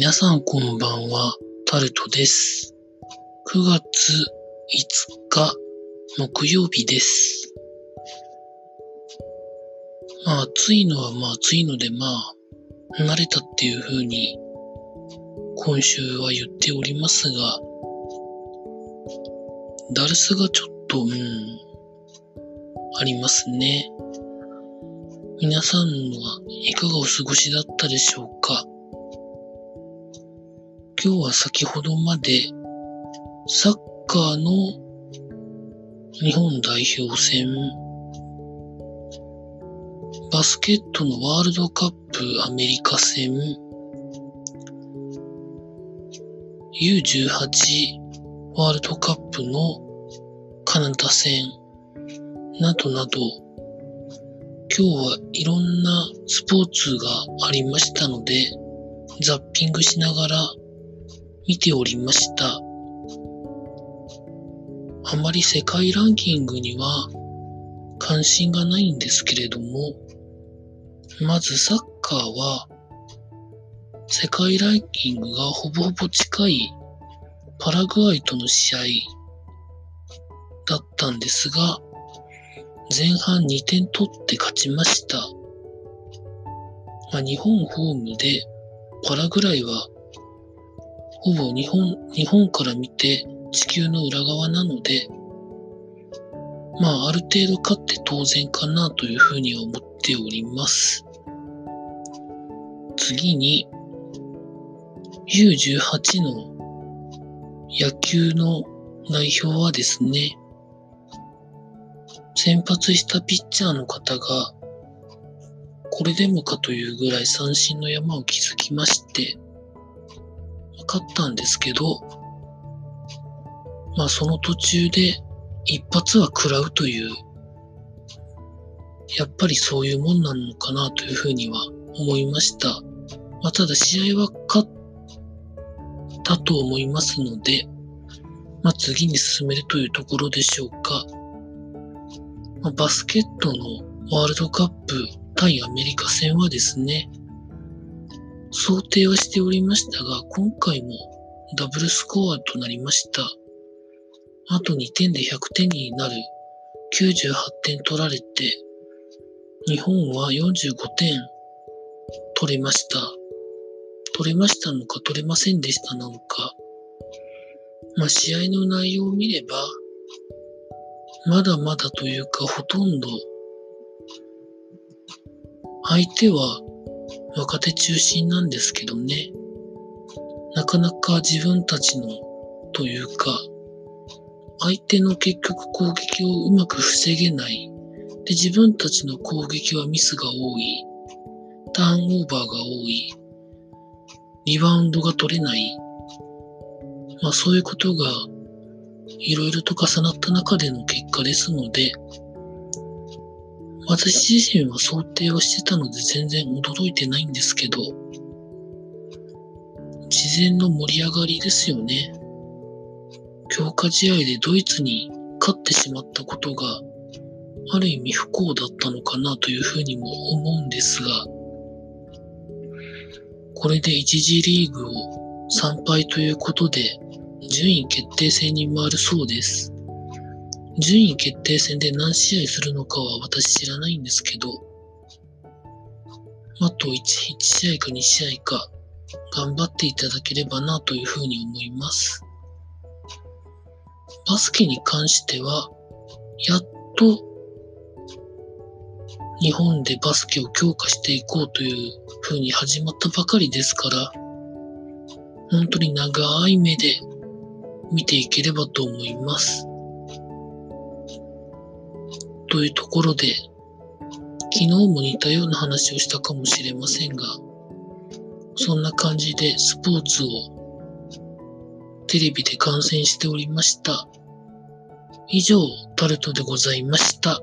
[0.00, 1.34] 皆さんこんばんは、
[1.66, 2.72] タルトです。
[3.52, 3.80] 9月
[4.72, 5.52] 5日
[6.18, 7.52] 木曜日です。
[10.24, 12.34] まあ暑いのはまあ暑いのでまあ
[13.00, 14.38] 慣れたっていう風に
[15.56, 17.58] 今週は言っておりますが、
[19.96, 21.10] ダルスがちょっと、うん、
[23.00, 23.90] ありますね。
[25.40, 25.88] 皆さんは
[26.68, 28.64] いかがお過ごしだったでしょうか？
[31.00, 32.40] 今日は先ほどまで
[33.46, 33.74] サッ
[34.08, 34.50] カーの
[36.12, 37.46] 日本代表戦、
[40.32, 43.30] バスケットのワールドカップアメリカ戦、
[46.82, 47.28] U18
[48.56, 49.80] ワールドカップの
[50.64, 51.44] カナダ戦
[52.58, 53.20] などなど、
[54.76, 57.08] 今日はいろんなスポーツが
[57.46, 58.50] ありましたので、
[59.22, 60.57] ザッピングしながら
[61.48, 62.44] 見ておりました。
[65.10, 67.08] あまり世界ランキングには
[67.98, 69.94] 関心がないんですけれども、
[71.22, 72.68] まずサッカーは
[74.08, 76.70] 世界ランキングがほぼほぼ近い
[77.58, 78.78] パラグアイとの試合
[80.66, 81.78] だったんですが、
[82.94, 85.16] 前半2点取って勝ちました。
[87.10, 88.42] まあ、日本ホームで
[89.08, 89.88] パラグアイは
[91.20, 95.08] ほぼ日本、日本から見て地球の裏側なので、
[96.80, 101.04] まあある程度勝って当然かなというふうに思っております。
[102.96, 103.66] 次に
[105.26, 106.54] U18 の
[107.70, 108.62] 野球の
[109.10, 110.36] 代表はですね、
[112.34, 114.52] 先発したピッチャーの方が
[115.90, 119.36] これでもかというぐらい三振の山を築きまして、
[120.88, 122.00] 勝ったんですけど、
[123.96, 125.14] まあその途中で
[125.66, 127.10] 一発は食らうという、
[129.18, 131.58] やっぱりそういうもんなのかなというふうには
[131.94, 132.68] 思いました。
[133.42, 134.68] まあただ試合は勝っ
[136.24, 137.66] たと思いますので、
[138.62, 141.04] まあ次に進めるというところでしょうか。
[142.62, 143.64] まあ、バスケットの
[144.10, 145.06] ワールドカップ
[145.36, 147.08] 対アメリカ戦はですね、
[148.50, 150.88] 想定はしておりましたが、今回も
[151.56, 153.22] ダブルスコアとなりました。
[154.50, 156.14] あと2点で100点になる
[156.98, 158.24] 98点取られて、
[159.66, 161.20] 日本は45点
[162.36, 162.98] 取れました。
[164.14, 166.54] 取れましたのか取れませんでしたなのか。
[167.96, 169.56] まあ試合の内容を見れば、
[171.26, 173.08] まだまだというかほとんど
[175.84, 176.60] 相手は
[177.38, 179.30] 若手中心なんですけどね。
[180.54, 182.08] なかなか自分たちの
[182.72, 183.38] というか、
[184.60, 187.70] 相手の結局攻撃をうまく防げない。
[188.24, 190.84] で、自分たちの攻撃はミスが多い。
[191.74, 193.14] ターンオーバーが多い。
[194.46, 195.76] リバウンドが取れない。
[197.22, 198.10] まあそういうことが
[199.20, 201.92] いろいろと重なった中での結果ですので、
[203.88, 207.78] 私自身は想定をしてたので全然驚いてないんですけど、
[210.10, 212.12] 事前の盛り上がりですよね。
[213.48, 215.10] 強化試合でドイツに
[215.40, 216.82] 勝ってしまったことが、
[217.72, 221.08] ある意味不幸だったのかなというふうにも思うんですが、
[223.54, 226.98] これで1次リーグを3敗ということで、
[227.48, 229.72] 順位決定戦に回るそうです。
[230.80, 234.48] 順位決定戦で何試合するのかは私知らないんですけど、
[236.60, 237.00] あと 1, 1
[237.40, 238.70] 試合か2試合か
[239.34, 242.22] 頑張っていただければなというふうに思います。
[244.28, 245.70] バスケに関しては、
[246.48, 246.60] やっ
[246.96, 247.24] と
[249.40, 251.92] 日本でバスケを強化していこうという
[252.22, 254.12] ふうに始まったばかりですから、
[255.50, 257.00] 本当に長い目で
[257.92, 259.67] 見ていければと思います。
[262.48, 263.34] というところで、
[264.50, 267.24] 昨日も似たような話をしたかもしれませんが、
[268.56, 270.28] そんな感じでスポーツを
[272.06, 274.08] テレビで観戦しておりました。
[275.28, 275.60] 以上、
[275.96, 277.40] タルトでございました。